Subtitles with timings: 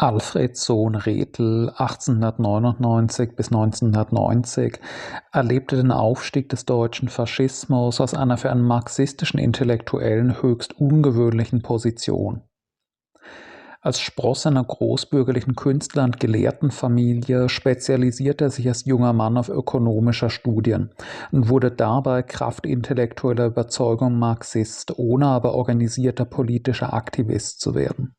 [0.00, 4.78] Alfred Sohn Rethel (1899 bis 1990)
[5.32, 12.42] erlebte den Aufstieg des deutschen Faschismus aus einer für einen marxistischen Intellektuellen höchst ungewöhnlichen Position.
[13.80, 20.30] Als Spross einer großbürgerlichen Künstler- und Gelehrtenfamilie spezialisierte er sich als junger Mann auf ökonomischer
[20.30, 20.90] Studien
[21.32, 28.14] und wurde dabei Kraft intellektueller Überzeugung Marxist, ohne aber organisierter politischer Aktivist zu werden.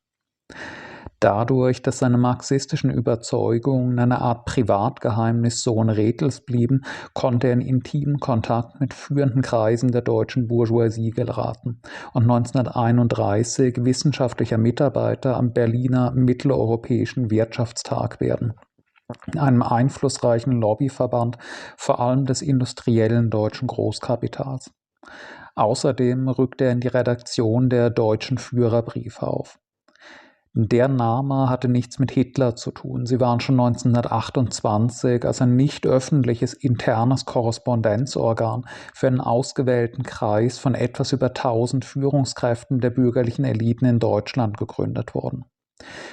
[1.21, 8.19] Dadurch, dass seine marxistischen Überzeugungen eine Art Privatgeheimnis Sohn Rethels blieben, konnte er in intimen
[8.19, 11.81] Kontakt mit führenden Kreisen der deutschen Bourgeoisie geraten
[12.13, 18.53] und 1931 wissenschaftlicher Mitarbeiter am Berliner Mitteleuropäischen Wirtschaftstag werden,
[19.37, 21.37] einem einflussreichen Lobbyverband
[21.75, 24.71] vor allem des industriellen deutschen Großkapitals.
[25.55, 29.59] Außerdem rückte er in die Redaktion der Deutschen Führerbriefe auf.
[30.67, 33.05] Der Name hatte nichts mit Hitler zu tun.
[33.05, 40.75] Sie waren schon 1928 als ein nicht öffentliches internes Korrespondenzorgan für einen ausgewählten Kreis von
[40.75, 45.45] etwas über 1000 Führungskräften der bürgerlichen Eliten in Deutschland gegründet worden.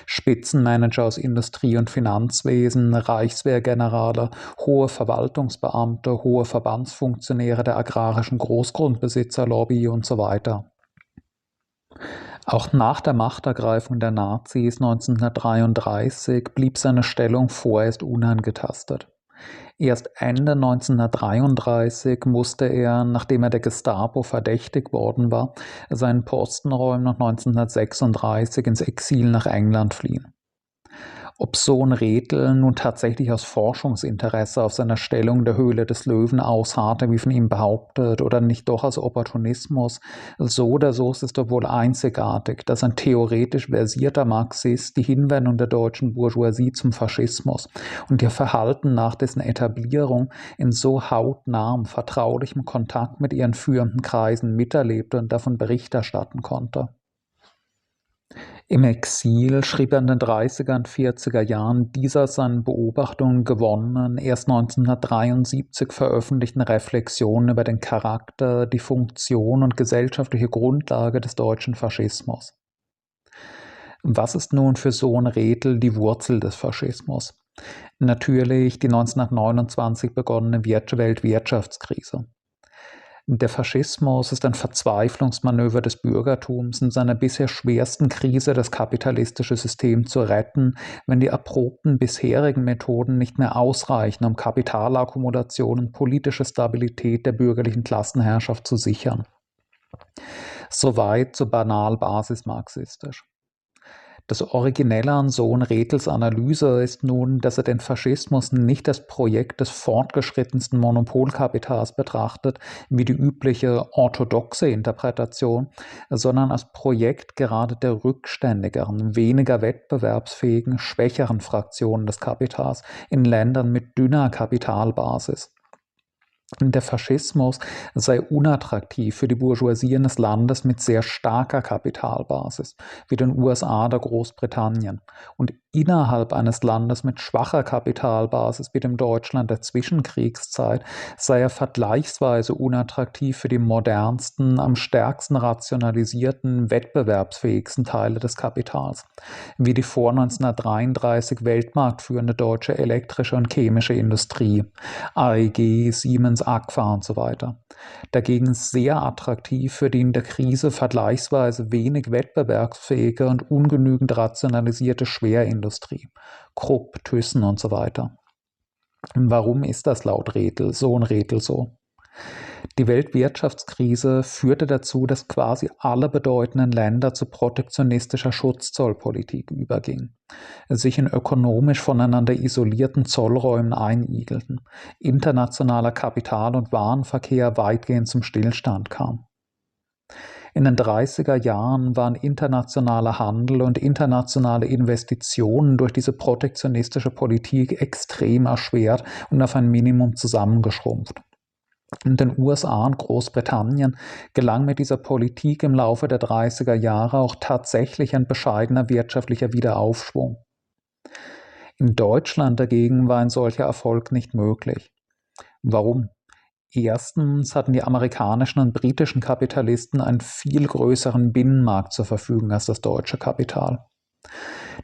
[0.06, 4.30] Spitzenmanager aus Industrie- und Finanzwesen, Reichswehrgenerale,
[4.64, 10.70] hohe Verwaltungsbeamte, hohe Verbandsfunktionäre der agrarischen Großgrundbesitzerlobby und so weiter.
[12.44, 19.08] Auch nach der Machtergreifung der Nazis 1933 blieb seine Stellung vorerst unangetastet.
[19.78, 25.54] Erst Ende 1933 musste er, nachdem er der Gestapo verdächtigt worden war,
[25.90, 30.35] seinen Posten räumen und 1936 ins Exil nach England fliehen.
[31.38, 37.10] Ob Sohn Rethel nun tatsächlich aus Forschungsinteresse auf seiner Stellung der Höhle des Löwen ausharrte,
[37.10, 40.00] wie von ihm behauptet, oder nicht doch aus Opportunismus,
[40.38, 45.58] so oder so ist es doch wohl einzigartig, dass ein theoretisch versierter Marxist die Hinwendung
[45.58, 47.68] der deutschen Bourgeoisie zum Faschismus
[48.08, 54.56] und ihr Verhalten nach dessen Etablierung in so hautnahem, vertraulichem Kontakt mit ihren führenden Kreisen
[54.56, 56.88] miterlebte und davon Bericht erstatten konnte.
[58.68, 64.18] Im Exil schrieb er in den 30er und 40er Jahren diese aus seinen Beobachtungen gewonnenen,
[64.18, 72.54] erst 1973 veröffentlichten Reflexionen über den Charakter, die Funktion und gesellschaftliche Grundlage des deutschen Faschismus.
[74.02, 77.38] Was ist nun für Sohn Rethel die Wurzel des Faschismus?
[78.00, 80.64] Natürlich die 1929 begonnene
[80.98, 82.26] Weltwirtschaftskrise.
[83.28, 90.06] Der Faschismus ist ein Verzweiflungsmanöver des Bürgertums, in seiner bisher schwersten Krise das kapitalistische System
[90.06, 90.76] zu retten,
[91.08, 97.82] wenn die erprobten bisherigen Methoden nicht mehr ausreichen, um Kapitalakkumulation und politische Stabilität der bürgerlichen
[97.82, 99.24] Klassenherrschaft zu sichern.
[100.70, 103.24] Soweit so banal basismarxistisch.
[104.28, 109.60] Das Originelle an Sohn Rethels Analyse ist nun, dass er den Faschismus nicht als Projekt
[109.60, 115.68] des fortgeschrittensten Monopolkapitals betrachtet, wie die übliche orthodoxe Interpretation,
[116.10, 123.96] sondern als Projekt gerade der rückständigeren, weniger wettbewerbsfähigen, schwächeren Fraktionen des Kapitals in Ländern mit
[123.96, 125.52] dünner Kapitalbasis.
[126.60, 127.58] Der Faschismus
[127.94, 132.76] sei unattraktiv für die Bourgeoisie eines Landes mit sehr starker Kapitalbasis,
[133.08, 135.00] wie den USA oder Großbritannien,
[135.36, 140.82] und innerhalb eines Landes mit schwacher Kapitalbasis wie dem Deutschland der Zwischenkriegszeit
[141.18, 149.04] sei er vergleichsweise unattraktiv für die modernsten, am stärksten rationalisierten, wettbewerbsfähigsten Teile des Kapitals,
[149.58, 154.64] wie die vor 1933 weltmarktführende deutsche elektrische und chemische Industrie,
[155.14, 157.56] AEG, Siemens, Agfa und so weiter.
[158.12, 165.65] Dagegen sehr attraktiv für die in der Krise vergleichsweise wenig wettbewerbsfähige und ungenügend rationalisierte Schwerindustrie,
[166.54, 168.16] Krupp, Thyssen und so weiter.
[169.14, 171.78] Warum ist das laut Rethel, Sohn Rethel so?
[172.78, 180.16] Die Weltwirtschaftskrise führte dazu, dass quasi alle bedeutenden Länder zu protektionistischer Schutzzollpolitik übergingen,
[180.68, 184.60] sich in ökonomisch voneinander isolierten Zollräumen einigelten,
[184.98, 189.26] internationaler Kapital- und Warenverkehr weitgehend zum Stillstand kam.
[190.56, 198.46] In den 30er Jahren waren internationaler Handel und internationale Investitionen durch diese protektionistische Politik extrem
[198.46, 201.20] erschwert und auf ein Minimum zusammengeschrumpft.
[202.06, 203.98] In den USA und Großbritannien
[204.32, 210.38] gelang mit dieser Politik im Laufe der 30er Jahre auch tatsächlich ein bescheidener wirtschaftlicher Wiederaufschwung.
[211.76, 214.90] In Deutschland dagegen war ein solcher Erfolg nicht möglich.
[215.62, 216.08] Warum?
[216.72, 222.80] Erstens hatten die amerikanischen und britischen Kapitalisten einen viel größeren Binnenmarkt zur Verfügung als das
[222.80, 223.86] deutsche Kapital.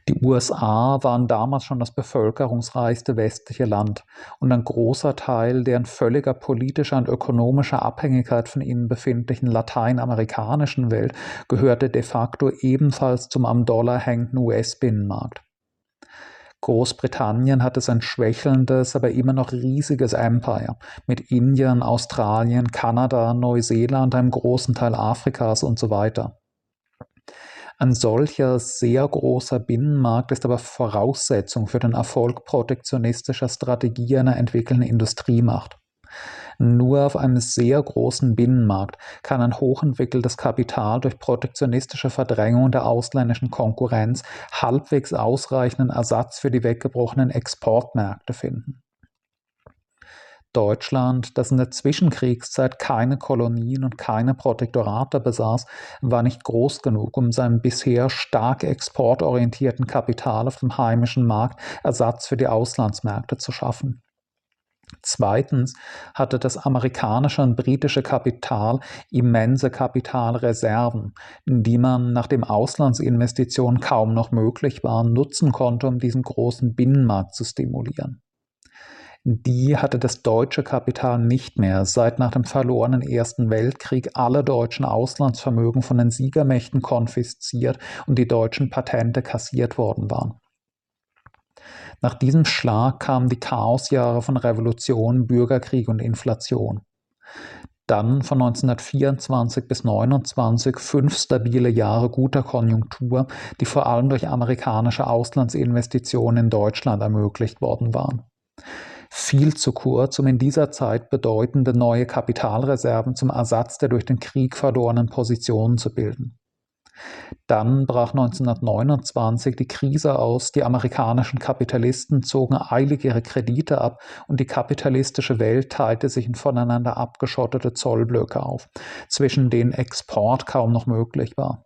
[0.07, 4.03] Die USA waren damals schon das bevölkerungsreichste westliche Land
[4.39, 10.91] und ein großer Teil der in völliger politischer und ökonomischer Abhängigkeit von ihnen befindlichen lateinamerikanischen
[10.91, 11.13] Welt
[11.47, 15.41] gehörte de facto ebenfalls zum am Dollar hängenden US-Binnenmarkt.
[16.63, 20.77] Großbritannien hatte sein schwächelndes, aber immer noch riesiges Empire
[21.07, 26.39] mit Indien, Australien, Kanada, Neuseeland, einem großen Teil Afrikas und so weiter.
[27.77, 34.87] Ein solcher sehr großer Binnenmarkt ist aber Voraussetzung für den Erfolg protektionistischer Strategie einer entwickelnden
[34.87, 35.77] Industriemacht.
[36.57, 43.49] Nur auf einem sehr großen Binnenmarkt kann ein hochentwickeltes Kapital durch protektionistische Verdrängung der ausländischen
[43.49, 48.83] Konkurrenz halbwegs ausreichenden Ersatz für die weggebrochenen Exportmärkte finden.
[50.53, 55.65] Deutschland, das in der Zwischenkriegszeit keine Kolonien und keine Protektorate besaß,
[56.01, 62.27] war nicht groß genug, um seinem bisher stark exportorientierten Kapital auf dem heimischen Markt Ersatz
[62.27, 64.03] für die Auslandsmärkte zu schaffen.
[65.01, 65.73] Zweitens
[66.13, 68.79] hatte das amerikanische und britische Kapital
[69.09, 71.13] immense Kapitalreserven,
[71.45, 77.43] die man, nachdem Auslandsinvestitionen kaum noch möglich waren, nutzen konnte, um diesen großen Binnenmarkt zu
[77.43, 78.21] stimulieren
[79.25, 84.83] die hatte das deutsche Kapital nicht mehr, seit nach dem verlorenen Ersten Weltkrieg alle deutschen
[84.83, 90.41] Auslandsvermögen von den Siegermächten konfisziert und die deutschen Patente kassiert worden waren.
[92.01, 96.81] Nach diesem Schlag kamen die Chaosjahre von Revolution, Bürgerkrieg und Inflation.
[97.87, 103.27] Dann von 1924 bis 1929 fünf stabile Jahre guter Konjunktur,
[103.59, 108.23] die vor allem durch amerikanische Auslandsinvestitionen in Deutschland ermöglicht worden waren
[109.15, 114.19] viel zu kurz, um in dieser Zeit bedeutende neue Kapitalreserven zum Ersatz der durch den
[114.19, 116.39] Krieg verlorenen Positionen zu bilden.
[117.47, 124.39] Dann brach 1929 die Krise aus, die amerikanischen Kapitalisten zogen eilig ihre Kredite ab und
[124.39, 128.69] die kapitalistische Welt teilte sich in voneinander abgeschottete Zollblöcke auf,
[129.09, 131.62] zwischen denen Export kaum noch möglich war.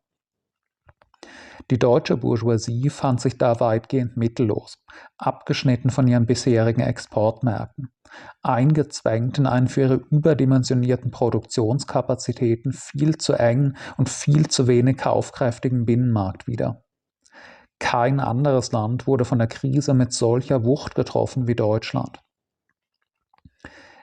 [1.70, 4.78] Die deutsche Bourgeoisie fand sich da weitgehend mittellos,
[5.18, 7.90] abgeschnitten von ihren bisherigen Exportmärkten,
[8.42, 15.86] eingezwängt in einen für ihre überdimensionierten Produktionskapazitäten viel zu engen und viel zu wenig kaufkräftigen
[15.86, 16.86] Binnenmarkt wieder.
[17.80, 22.22] Kein anderes Land wurde von der Krise mit solcher Wucht getroffen wie Deutschland.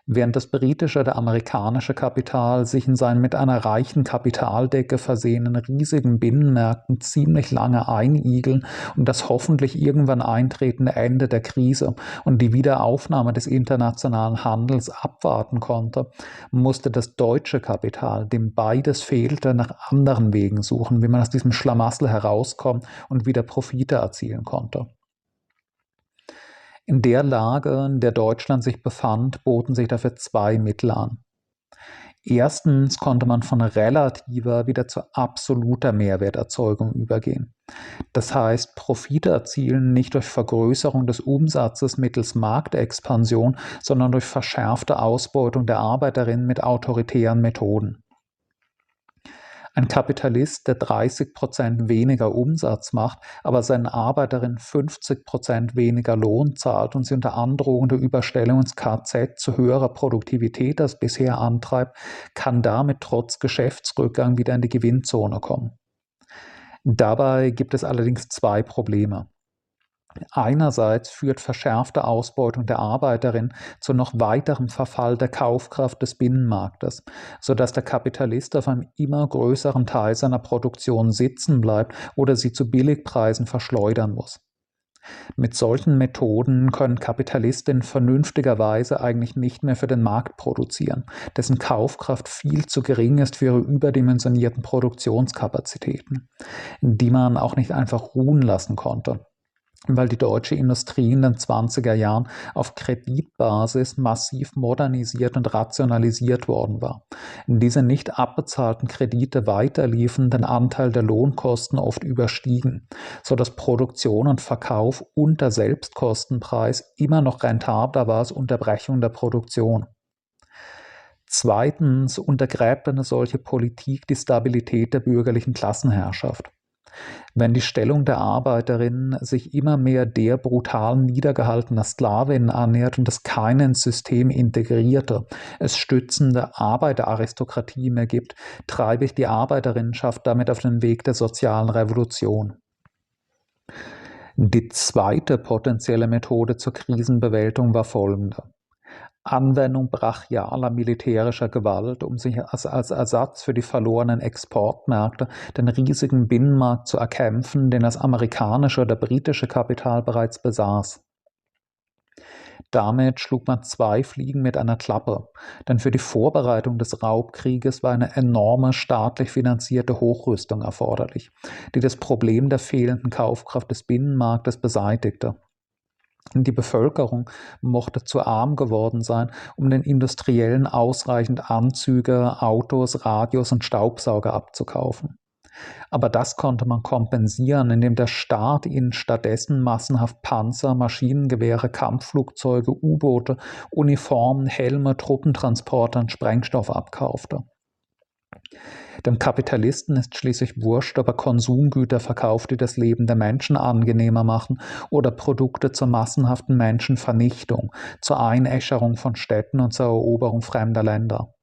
[0.06, 6.18] Während das britische oder amerikanische Kapital sich in seinen mit einer reichen Kapitaldecke versehenen riesigen
[6.18, 8.66] Binnenmärkten ziemlich lange einigeln
[8.98, 15.60] und das hoffentlich irgendwann eintretende Ende der Krise und die Wiederaufnahme des internationalen Handels abwarten
[15.60, 16.10] konnte,
[16.50, 21.52] musste das deutsche Kapital, dem beides fehlte, nach anderen Wegen suchen, wie man aus diesem
[21.52, 24.86] Schlamassel herauskommt und wieder Profite erzielen konnte.
[26.86, 31.24] In der Lage, in der Deutschland sich befand, boten sich dafür zwei Mittel an.
[32.26, 37.54] Erstens konnte man von relativer wieder zu absoluter Mehrwerterzeugung übergehen.
[38.14, 45.66] Das heißt, Profite erzielen nicht durch Vergrößerung des Umsatzes mittels Marktexpansion, sondern durch verschärfte Ausbeutung
[45.66, 48.03] der Arbeiterinnen mit autoritären Methoden.
[49.76, 56.54] Ein Kapitalist, der 30 Prozent weniger Umsatz macht, aber seinen Arbeiterinnen 50 Prozent weniger Lohn
[56.54, 61.96] zahlt und sie unter Androhung der Überstellung ins KZ zu höherer Produktivität als bisher antreibt,
[62.34, 65.72] kann damit trotz Geschäftsrückgang wieder in die Gewinnzone kommen.
[66.84, 69.28] Dabei gibt es allerdings zwei Probleme.
[70.30, 77.02] Einerseits führt verschärfte Ausbeutung der Arbeiterin zu noch weiterem Verfall der Kaufkraft des Binnenmarktes,
[77.40, 82.70] sodass der Kapitalist auf einem immer größeren Teil seiner Produktion sitzen bleibt oder sie zu
[82.70, 84.40] Billigpreisen verschleudern muss.
[85.36, 91.04] Mit solchen Methoden können Kapitalistinnen vernünftigerweise eigentlich nicht mehr für den Markt produzieren,
[91.36, 96.28] dessen Kaufkraft viel zu gering ist für ihre überdimensionierten Produktionskapazitäten,
[96.80, 99.26] die man auch nicht einfach ruhen lassen konnte
[99.88, 106.80] weil die deutsche Industrie in den 20er Jahren auf Kreditbasis massiv modernisiert und rationalisiert worden
[106.80, 107.02] war.
[107.46, 112.88] Diese nicht abbezahlten Kredite weiterliefen, den Anteil der Lohnkosten oft überstiegen,
[113.22, 119.86] so dass Produktion und Verkauf unter Selbstkostenpreis immer noch rentabler war als Unterbrechung der Produktion.
[121.26, 126.52] Zweitens untergräbt eine solche Politik die Stabilität der bürgerlichen Klassenherrschaft.
[127.34, 133.22] Wenn die Stellung der Arbeiterin sich immer mehr der brutal niedergehaltener Sklavin annähert und es
[133.22, 135.26] keine ins System integrierte,
[135.58, 138.34] es stützende Arbeiteraristokratie mehr gibt,
[138.66, 142.58] treibe ich die Arbeiterinnenschaft damit auf den Weg der sozialen Revolution.
[144.36, 148.42] Die zweite potenzielle Methode zur Krisenbewältigung war folgende.
[149.24, 156.28] Anwendung brachialer militärischer Gewalt, um sich als, als, Ersatz für die verlorenen Exportmärkte den riesigen
[156.28, 161.00] Binnenmarkt zu erkämpfen, den das amerikanische oder britische Kapital bereits besaß.
[162.70, 165.28] Damit schlug man zwei Fliegen mit einer Klappe,
[165.68, 171.30] denn für die Vorbereitung des Raubkrieges war eine enorme staatlich finanzierte Hochrüstung erforderlich,
[171.74, 175.36] die das Problem der fehlenden Kaufkraft des Binnenmarktes beseitigte.
[176.32, 177.28] Die Bevölkerung
[177.60, 185.18] mochte zu arm geworden sein, um den Industriellen ausreichend Anzüge, Autos, Radios und Staubsauger abzukaufen.
[185.90, 193.36] Aber das konnte man kompensieren, indem der Staat ihnen stattdessen massenhaft Panzer, Maschinengewehre, Kampfflugzeuge, U-Boote,
[193.70, 197.44] Uniformen, Helme, Truppentransporter und Sprengstoff abkaufte.
[199.06, 204.24] Dem Kapitalisten ist schließlich wurscht, ob er Konsumgüter verkauft, die das Leben der Menschen angenehmer
[204.24, 204.60] machen,
[204.90, 211.33] oder Produkte zur massenhaften Menschenvernichtung, zur Einäscherung von Städten und zur Eroberung fremder Länder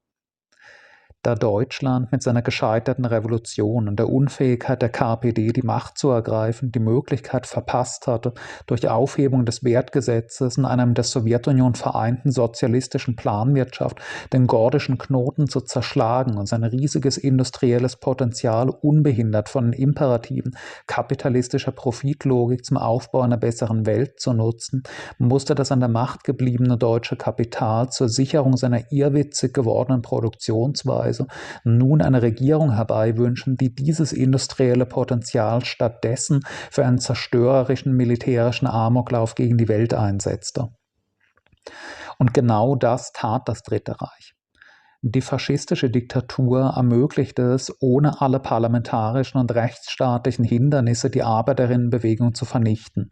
[1.23, 6.71] da Deutschland mit seiner gescheiterten Revolution und der Unfähigkeit der KPD die Macht zu ergreifen
[6.71, 8.33] die Möglichkeit verpasst hatte,
[8.65, 13.99] durch Aufhebung des Wertgesetzes in einem der Sowjetunion vereinten sozialistischen Planwirtschaft
[14.33, 21.71] den gordischen Knoten zu zerschlagen und sein riesiges industrielles Potenzial unbehindert von den Imperativen kapitalistischer
[21.71, 24.83] Profitlogik zum Aufbau einer besseren Welt zu nutzen,
[25.19, 31.27] musste das an der Macht gebliebene deutsche Kapital zur Sicherung seiner irrwitzig gewordenen Produktionsweise Weise
[31.63, 39.57] nun eine Regierung herbeiwünschen, die dieses industrielle Potenzial stattdessen für einen zerstörerischen militärischen Amoklauf gegen
[39.57, 40.69] die Welt einsetzte.
[42.17, 44.33] Und genau das tat das Dritte Reich.
[45.03, 53.11] Die faschistische Diktatur ermöglichte es, ohne alle parlamentarischen und rechtsstaatlichen Hindernisse die Arbeiterinnenbewegung zu vernichten,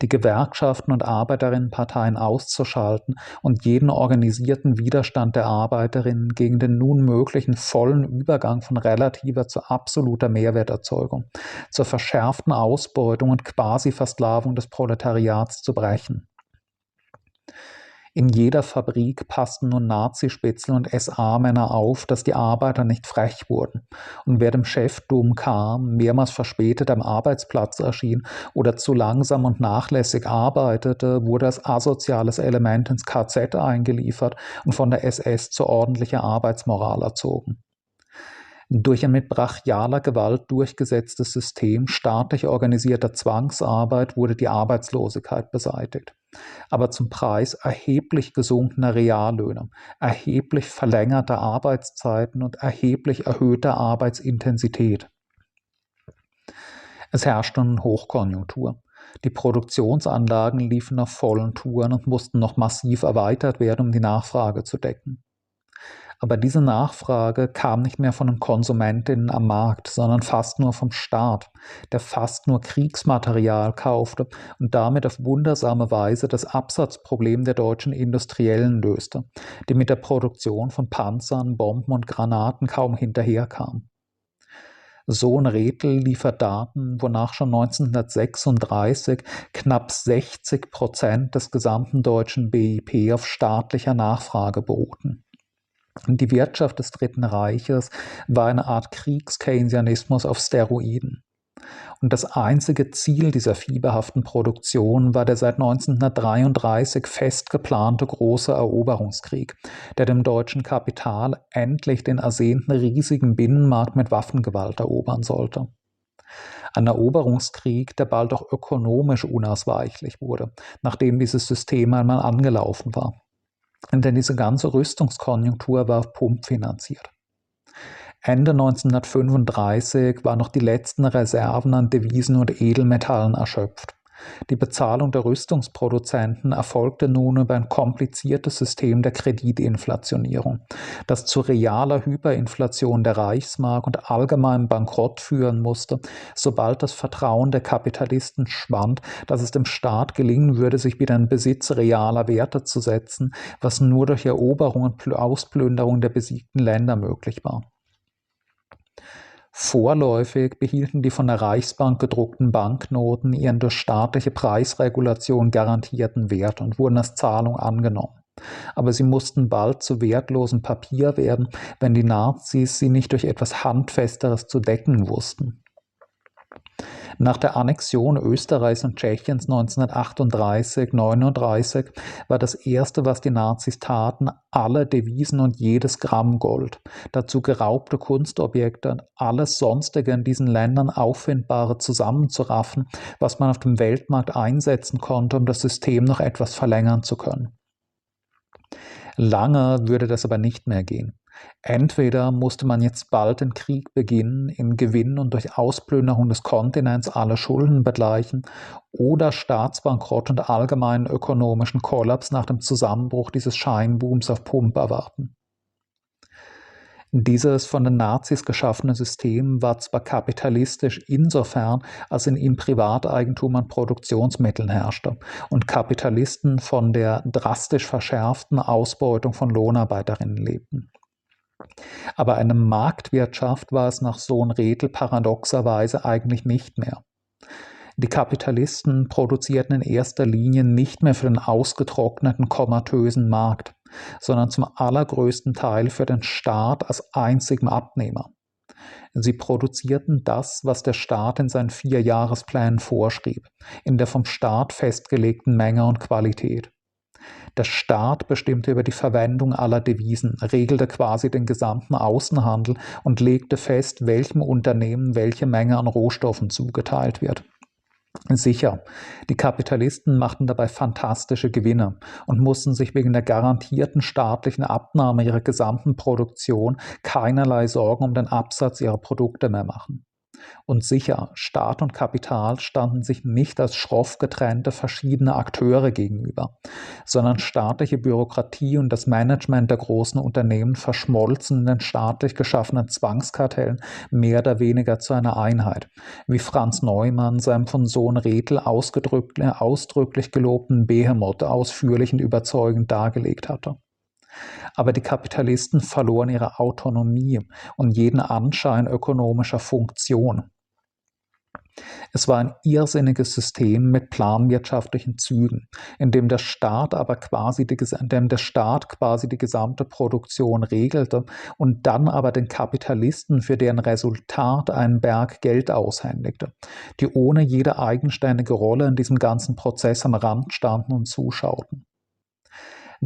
[0.00, 7.54] die Gewerkschaften und Arbeiterinnenparteien auszuschalten und jeden organisierten Widerstand der Arbeiterinnen gegen den nun möglichen
[7.54, 11.24] vollen Übergang von relativer zu absoluter Mehrwerterzeugung,
[11.72, 16.28] zur verschärften Ausbeutung und Quasi-Versklavung des Proletariats zu brechen.
[18.16, 23.88] In jeder Fabrik passten nun Nazispitzel und SA-Männer auf, dass die Arbeiter nicht frech wurden.
[24.24, 28.22] Und wer dem Chef dumm kam, mehrmals verspätet am Arbeitsplatz erschien
[28.54, 34.92] oder zu langsam und nachlässig arbeitete, wurde als asoziales Element ins KZ eingeliefert und von
[34.92, 37.64] der SS zur ordentlicher Arbeitsmoral erzogen.
[38.68, 46.14] Durch ein mit brachialer Gewalt durchgesetztes System staatlich organisierter Zwangsarbeit wurde die Arbeitslosigkeit beseitigt
[46.70, 55.10] aber zum Preis erheblich gesunkener Reallöhne, erheblich verlängerter Arbeitszeiten und erheblich erhöhter Arbeitsintensität.
[57.10, 58.82] Es herrschte nun Hochkonjunktur.
[59.24, 64.64] Die Produktionsanlagen liefen auf vollen Touren und mussten noch massiv erweitert werden, um die Nachfrage
[64.64, 65.23] zu decken.
[66.24, 70.90] Aber diese Nachfrage kam nicht mehr von den Konsumentinnen am Markt, sondern fast nur vom
[70.90, 71.50] Staat,
[71.92, 74.28] der fast nur Kriegsmaterial kaufte
[74.58, 79.24] und damit auf wundersame Weise das Absatzproblem der deutschen Industriellen löste,
[79.68, 83.90] die mit der Produktion von Panzern, Bomben und Granaten kaum hinterherkam.
[85.06, 93.26] Sohn Rethel liefert Daten, wonach schon 1936 knapp 60 Prozent des gesamten deutschen BIP auf
[93.26, 95.23] staatlicher Nachfrage beruhten.
[96.08, 97.90] Die Wirtschaft des Dritten Reiches
[98.26, 101.22] war eine Art Kriegskeynesianismus auf Steroiden.
[102.02, 109.54] Und das einzige Ziel dieser fieberhaften Produktion war der seit 1933 fest geplante große Eroberungskrieg,
[109.96, 115.68] der dem deutschen Kapital endlich den ersehnten riesigen Binnenmarkt mit Waffengewalt erobern sollte.
[116.74, 120.50] Ein Eroberungskrieg, der bald auch ökonomisch unausweichlich wurde,
[120.82, 123.23] nachdem dieses System einmal angelaufen war
[123.92, 127.10] denn diese ganze Rüstungskonjunktur war pumpfinanziert.
[128.20, 133.96] Ende 1935 waren noch die letzten Reserven an Devisen und Edelmetallen erschöpft.
[134.50, 140.60] Die Bezahlung der Rüstungsproduzenten erfolgte nun über ein kompliziertes System der Kreditinflationierung,
[141.06, 146.00] das zu realer Hyperinflation der Reichsmark und allgemeinem Bankrott führen musste,
[146.34, 151.28] sobald das Vertrauen der Kapitalisten schwand, dass es dem Staat gelingen würde, sich wieder in
[151.28, 157.44] Besitz realer Werte zu setzen, was nur durch Eroberung und Ausplünderung der besiegten Länder möglich
[157.44, 157.62] war.
[159.56, 166.80] Vorläufig behielten die von der Reichsbank gedruckten Banknoten ihren durch staatliche Preisregulation garantierten Wert und
[166.80, 168.18] wurden als Zahlung angenommen.
[168.74, 173.62] Aber sie mussten bald zu wertlosem Papier werden, wenn die Nazis sie nicht durch etwas
[173.62, 175.62] Handfesteres zu decken wussten.
[177.18, 181.92] Nach der Annexion Österreichs und Tschechiens 1938-39
[182.28, 186.80] war das erste, was die Nazis taten, alle Devisen und jedes Gramm Gold,
[187.12, 192.88] dazu geraubte Kunstobjekte und alles sonstige in diesen Ländern auffindbare zusammenzuraffen,
[193.20, 197.56] was man auf dem Weltmarkt einsetzen konnte, um das System noch etwas verlängern zu können.
[199.16, 201.16] Lange würde das aber nicht mehr gehen.
[201.62, 207.08] Entweder musste man jetzt bald den Krieg beginnen, in Gewinn und durch Ausplünderung des Kontinents
[207.08, 208.42] alle Schulden begleichen,
[208.92, 215.36] oder Staatsbankrott und allgemeinen ökonomischen Kollaps nach dem Zusammenbruch dieses Scheinbooms auf Pump erwarten.
[217.16, 223.68] Dieses von den Nazis geschaffene System war zwar kapitalistisch insofern, als in ihm Privateigentum an
[223.68, 225.16] Produktionsmitteln herrschte
[225.48, 230.90] und Kapitalisten von der drastisch verschärften Ausbeutung von Lohnarbeiterinnen lebten.
[232.16, 237.02] Aber eine Marktwirtschaft war es nach Sohn Redl paradoxerweise eigentlich nicht mehr.
[237.96, 243.74] Die Kapitalisten produzierten in erster Linie nicht mehr für den ausgetrockneten, komatösen Markt
[244.20, 248.30] sondern zum allergrößten Teil für den Staat als einzigem Abnehmer.
[249.14, 253.46] Sie produzierten das, was der Staat in seinen Vierjahresplänen vorschrieb,
[253.84, 256.70] in der vom Staat festgelegten Menge und Qualität.
[257.56, 263.56] Der Staat bestimmte über die Verwendung aller Devisen, regelte quasi den gesamten Außenhandel und legte
[263.56, 267.44] fest, welchem Unternehmen welche Menge an Rohstoffen zugeteilt wird.
[268.30, 268.84] Sicher,
[269.28, 275.40] die Kapitalisten machten dabei fantastische Gewinne und mussten sich wegen der garantierten staatlichen Abnahme ihrer
[275.40, 280.06] gesamten Produktion keinerlei Sorgen um den Absatz ihrer Produkte mehr machen.
[280.66, 286.58] Und sicher, Staat und Kapital standen sich nicht als schroff getrennte verschiedene Akteure gegenüber,
[287.04, 293.80] sondern staatliche Bürokratie und das Management der großen Unternehmen verschmolzen in den staatlich geschaffenen Zwangskartellen
[294.10, 295.88] mehr oder weniger zu einer Einheit,
[296.26, 303.76] wie Franz Neumann seinem von Sohn Redl ausdrücklich gelobten Behemoth ausführlich und überzeugend dargelegt hatte.
[304.74, 307.40] Aber die Kapitalisten verloren ihre Autonomie
[307.76, 310.50] und jeden Anschein ökonomischer Funktion.
[312.12, 315.68] Es war ein irrsinniges System mit planwirtschaftlichen Zügen,
[315.98, 320.62] in dem der Staat aber quasi die, in dem der Staat quasi die gesamte Produktion
[320.62, 321.24] regelte
[321.56, 326.52] und dann aber den Kapitalisten für deren Resultat einen Berg Geld aushändigte,
[327.00, 331.86] die ohne jede eigenständige Rolle in diesem ganzen Prozess am Rand standen und zuschauten.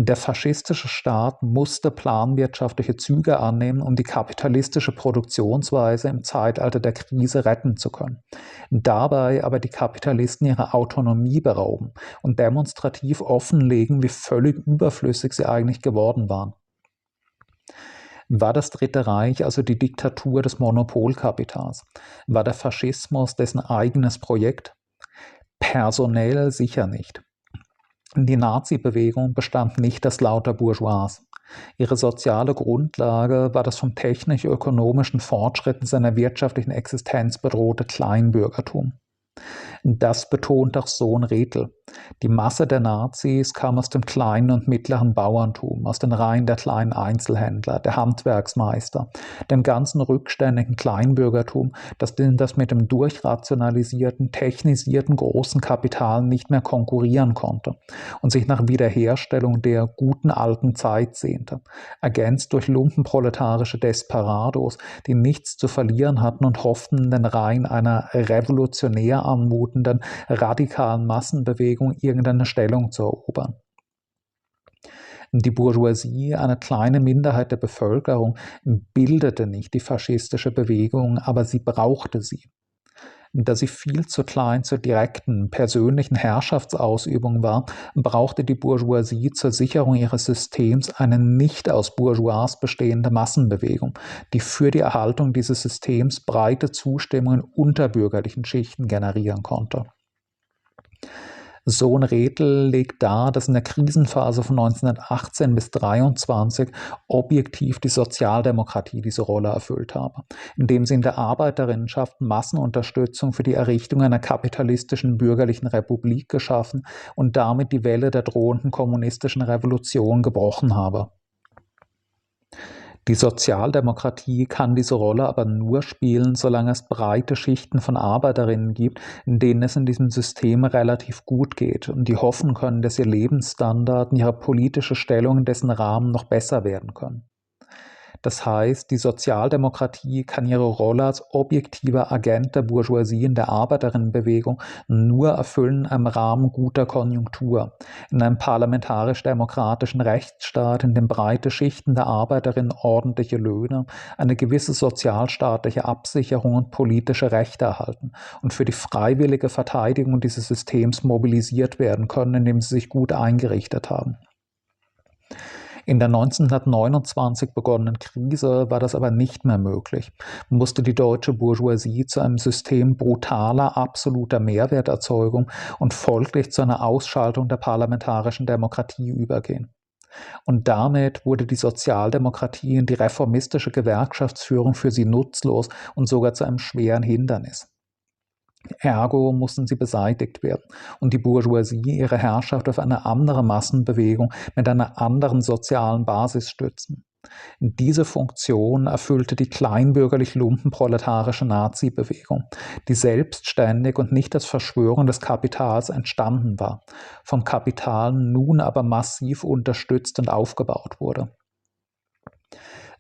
[0.01, 7.45] Der faschistische Staat musste planwirtschaftliche Züge annehmen, um die kapitalistische Produktionsweise im Zeitalter der Krise
[7.45, 8.23] retten zu können.
[8.71, 15.83] Dabei aber die Kapitalisten ihre Autonomie berauben und demonstrativ offenlegen, wie völlig überflüssig sie eigentlich
[15.83, 16.55] geworden waren.
[18.29, 21.85] War das Dritte Reich also die Diktatur des Monopolkapitals?
[22.29, 24.77] War der Faschismus dessen eigenes Projekt?
[25.59, 27.25] Personell sicher nicht.
[28.17, 31.21] Die Nazi-Bewegung bestand nicht aus lauter Bourgeois.
[31.77, 38.93] Ihre soziale Grundlage war das vom technisch-ökonomischen Fortschritten seiner wirtschaftlichen Existenz bedrohte Kleinbürgertum.
[39.85, 41.71] Das betont auch Sohn Rethel.
[42.23, 46.57] Die Masse der Nazis kam aus dem kleinen und mittleren Bauerntum, aus den Reihen der
[46.57, 49.11] kleinen Einzelhändler, der Handwerksmeister,
[49.51, 57.35] dem ganzen rückständigen Kleinbürgertum, das, das mit dem durchrationalisierten, technisierten großen Kapital nicht mehr konkurrieren
[57.35, 57.77] konnte
[58.21, 61.61] und sich nach Wiederherstellung der guten alten Zeit sehnte,
[62.01, 68.09] ergänzt durch lumpenproletarische Desperados, die nichts zu verlieren hatten und hofften, in den Reihen einer
[68.13, 73.55] revolutionär anmutenden, radikalen Massenbewegung irgendeine Stellung zu erobern.
[75.33, 82.23] Die Bourgeoisie, eine kleine Minderheit der Bevölkerung, bildete nicht die faschistische Bewegung, aber sie brauchte
[82.23, 82.51] sie
[83.33, 89.95] da sie viel zu klein zur direkten persönlichen Herrschaftsausübung war, brauchte die Bourgeoisie zur Sicherung
[89.95, 93.99] ihres Systems eine nicht aus Bourgeois bestehende Massenbewegung,
[94.33, 99.85] die für die Erhaltung dieses Systems breite Zustimmung in unterbürgerlichen Schichten generieren konnte.
[101.69, 106.71] Sohn Redl legt dar, dass in der Krisenphase von 1918 bis 1923
[107.07, 110.23] objektiv die Sozialdemokratie diese Rolle erfüllt habe,
[110.57, 117.37] indem sie in der Arbeiterinnenschaft Massenunterstützung für die Errichtung einer kapitalistischen bürgerlichen Republik geschaffen und
[117.37, 121.11] damit die Welle der drohenden kommunistischen Revolution gebrochen habe.
[123.09, 129.01] Die Sozialdemokratie kann diese Rolle aber nur spielen, solange es breite Schichten von Arbeiterinnen gibt,
[129.25, 133.07] in denen es in diesem System relativ gut geht und die hoffen können, dass ihr
[133.07, 137.27] Lebensstandard und ihre politische Stellung in dessen Rahmen noch besser werden können.
[138.23, 144.61] Das heißt, die Sozialdemokratie kann ihre Rolle als objektiver Agent der Bourgeoisie in der Arbeiterinnenbewegung
[144.89, 147.77] nur erfüllen im Rahmen guter Konjunktur.
[148.11, 155.85] In einem parlamentarisch-demokratischen Rechtsstaat, in dem breite Schichten der Arbeiterinnen ordentliche Löhne, eine gewisse sozialstaatliche
[155.85, 162.35] Absicherung und politische Rechte erhalten und für die freiwillige Verteidigung dieses Systems mobilisiert werden können,
[162.35, 164.17] indem sie sich gut eingerichtet haben.
[165.89, 170.13] In der 1929 begonnenen Krise war das aber nicht mehr möglich,
[170.51, 177.49] musste die deutsche Bourgeoisie zu einem System brutaler, absoluter Mehrwerterzeugung und folglich zu einer Ausschaltung
[177.49, 179.73] der parlamentarischen Demokratie übergehen.
[180.45, 186.45] Und damit wurde die Sozialdemokratie und die reformistische Gewerkschaftsführung für sie nutzlos und sogar zu
[186.45, 187.67] einem schweren Hindernis.
[188.81, 190.65] Ergo mussten sie beseitigt werden
[191.01, 197.05] und die Bourgeoisie ihre Herrschaft auf eine andere Massenbewegung mit einer anderen sozialen Basis stützen.
[197.61, 202.45] Diese Funktion erfüllte die kleinbürgerlich-lumpenproletarische Nazi-Bewegung,
[202.87, 206.83] die selbstständig und nicht als Verschwörung des Kapitals entstanden war,
[207.25, 211.33] vom Kapital nun aber massiv unterstützt und aufgebaut wurde.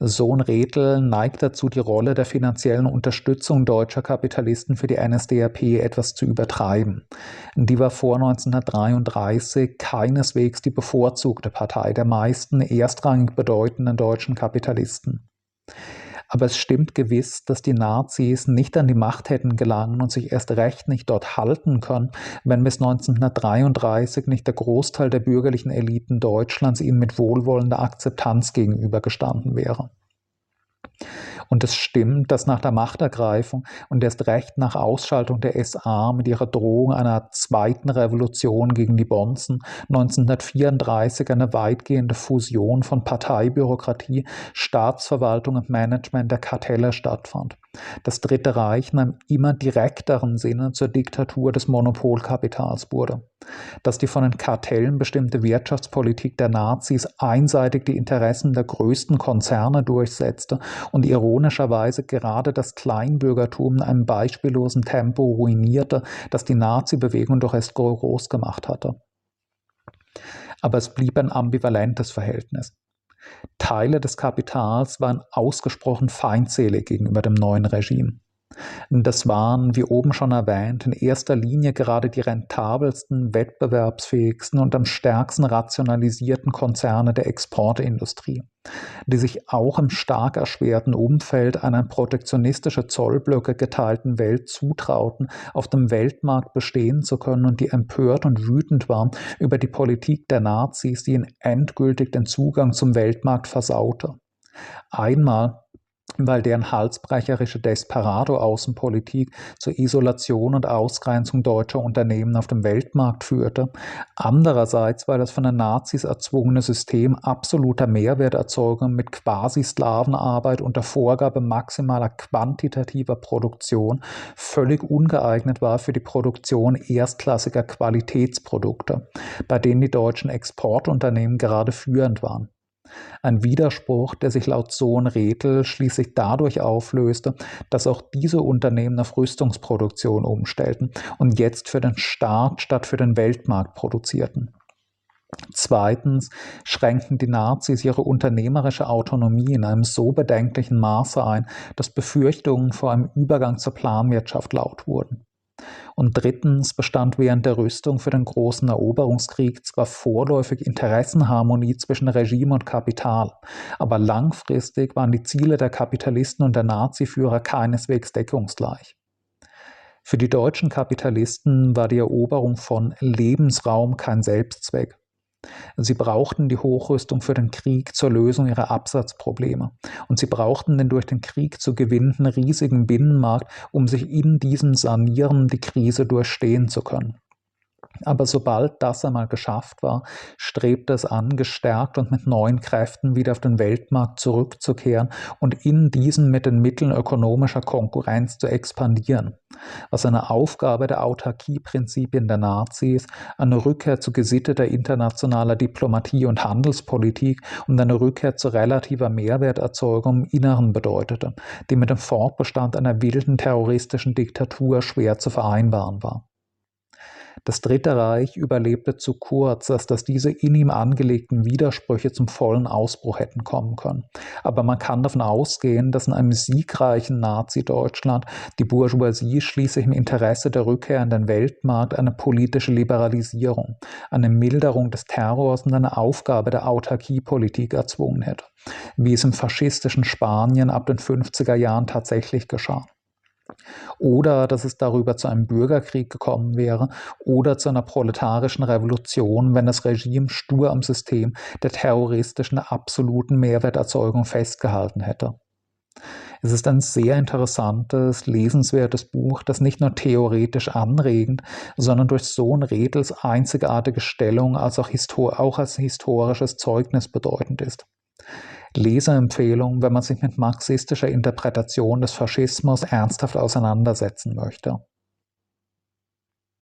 [0.00, 6.14] Sohn Rethel neigt dazu, die Rolle der finanziellen Unterstützung deutscher Kapitalisten für die NSDAP etwas
[6.14, 7.06] zu übertreiben.
[7.56, 15.28] Die war vor 1933 keineswegs die bevorzugte Partei der meisten erstrangig bedeutenden deutschen Kapitalisten.
[16.28, 20.30] Aber es stimmt gewiss, dass die Nazis nicht an die Macht hätten gelangen und sich
[20.30, 22.10] erst recht nicht dort halten können,
[22.44, 29.56] wenn bis 1933 nicht der Großteil der bürgerlichen Eliten Deutschlands ihnen mit wohlwollender Akzeptanz gegenübergestanden
[29.56, 29.90] wäre.
[31.48, 36.28] Und es stimmt, dass nach der Machtergreifung und erst recht nach Ausschaltung der SA mit
[36.28, 45.56] ihrer Drohung einer zweiten Revolution gegen die Bonzen 1934 eine weitgehende Fusion von Parteibürokratie, Staatsverwaltung
[45.56, 47.56] und Management der Kartelle stattfand.
[48.02, 53.22] Das Dritte Reich in einem immer direkteren Sinne zur Diktatur des Monopolkapitals wurde.
[53.82, 59.82] Dass die von den Kartellen bestimmte Wirtschaftspolitik der Nazis einseitig die Interessen der größten Konzerne
[59.82, 60.58] durchsetzte
[60.90, 61.06] und
[61.38, 68.28] ironischerweise gerade das Kleinbürgertum in einem beispiellosen Tempo ruinierte, das die Nazi-Bewegung doch erst groß
[68.28, 69.00] gemacht hatte.
[70.60, 72.76] Aber es blieb ein ambivalentes Verhältnis.
[73.58, 78.18] Teile des Kapitals waren ausgesprochen feindselig gegenüber dem neuen Regime.
[78.90, 84.86] Das waren, wie oben schon erwähnt, in erster Linie gerade die rentabelsten, wettbewerbsfähigsten und am
[84.86, 88.42] stärksten rationalisierten Konzerne der Exportindustrie,
[89.06, 95.90] die sich auch im stark erschwerten Umfeld einer protektionistische Zollblöcke geteilten Welt zutrauten, auf dem
[95.90, 101.02] Weltmarkt bestehen zu können und die empört und wütend waren über die Politik der Nazis,
[101.02, 104.14] die ihnen endgültig den Zugang zum Weltmarkt versaute.
[104.90, 105.60] Einmal
[106.26, 113.70] weil deren halsbrecherische Desperado-Außenpolitik zur Isolation und Ausgrenzung deutscher Unternehmen auf dem Weltmarkt führte,
[114.16, 122.08] andererseits weil das von den Nazis erzwungene System absoluter Mehrwerterzeugung mit Quasi-Sklavenarbeit unter Vorgabe maximaler
[122.08, 124.02] quantitativer Produktion
[124.34, 129.08] völlig ungeeignet war für die Produktion erstklassiger Qualitätsprodukte,
[129.46, 132.48] bei denen die deutschen Exportunternehmen gerade führend waren.
[133.22, 137.34] Ein Widerspruch, der sich laut Sohn Rethel schließlich dadurch auflöste,
[137.70, 143.16] dass auch diese Unternehmen auf Rüstungsproduktion umstellten und jetzt für den Staat statt für den
[143.16, 144.54] Weltmarkt produzierten.
[145.52, 146.30] Zweitens
[146.64, 151.46] schränkten die Nazis ihre unternehmerische Autonomie in einem so bedenklichen Maße ein,
[151.76, 155.27] dass Befürchtungen vor einem Übergang zur Planwirtschaft laut wurden.
[155.94, 162.54] Und drittens bestand während der Rüstung für den großen Eroberungskrieg zwar vorläufig Interessenharmonie zwischen Regime
[162.54, 163.32] und Kapital,
[163.78, 168.96] aber langfristig waren die Ziele der Kapitalisten und der Naziführer keineswegs deckungsgleich.
[170.04, 174.96] Für die deutschen Kapitalisten war die Eroberung von Lebensraum kein Selbstzweck.
[175.76, 179.70] Sie brauchten die Hochrüstung für den Krieg zur Lösung ihrer Absatzprobleme.
[180.08, 184.74] Und sie brauchten den durch den Krieg zu gewinnenden riesigen Binnenmarkt, um sich in diesem
[184.74, 187.18] Sanieren die Krise durchstehen zu können.
[188.04, 190.02] Aber sobald das einmal geschafft war,
[190.36, 195.90] strebte es an, gestärkt und mit neuen Kräften wieder auf den Weltmarkt zurückzukehren und in
[195.90, 199.34] diesem mit den Mitteln ökonomischer Konkurrenz zu expandieren,
[199.90, 203.06] was eine Aufgabe der Autarkieprinzipien der Nazis,
[203.36, 210.28] eine Rückkehr zu gesitteter internationaler Diplomatie und Handelspolitik und eine Rückkehr zu relativer Mehrwerterzeugung im
[210.30, 211.34] Inneren bedeutete,
[211.70, 216.27] die mit dem Fortbestand einer wilden terroristischen Diktatur schwer zu vereinbaren war.
[217.44, 222.66] Das Dritte Reich überlebte zu kurz, als dass diese in ihm angelegten Widersprüche zum vollen
[222.66, 224.04] Ausbruch hätten kommen können.
[224.42, 228.26] Aber man kann davon ausgehen, dass in einem siegreichen Nazi-Deutschland
[228.58, 233.76] die Bourgeoisie schließlich im Interesse der Rückkehr in den Weltmarkt eine politische Liberalisierung,
[234.10, 238.44] eine Milderung des Terrors und eine Aufgabe der Autarkiepolitik erzwungen hätte,
[238.96, 242.86] wie es im faschistischen Spanien ab den 50er Jahren tatsächlich geschah
[243.98, 249.66] oder dass es darüber zu einem Bürgerkrieg gekommen wäre oder zu einer proletarischen Revolution, wenn
[249.66, 255.34] das Regime stur am System der terroristischen absoluten Mehrwerterzeugung festgehalten hätte.
[256.40, 261.42] Es ist ein sehr interessantes, lesenswertes Buch, das nicht nur theoretisch anregend,
[261.76, 267.86] sondern durch Sohn Redels einzigartige Stellung als auch, auch als historisches Zeugnis bedeutend ist.
[268.78, 274.78] Leserempfehlung, wenn man sich mit marxistischer Interpretation des Faschismus ernsthaft auseinandersetzen möchte.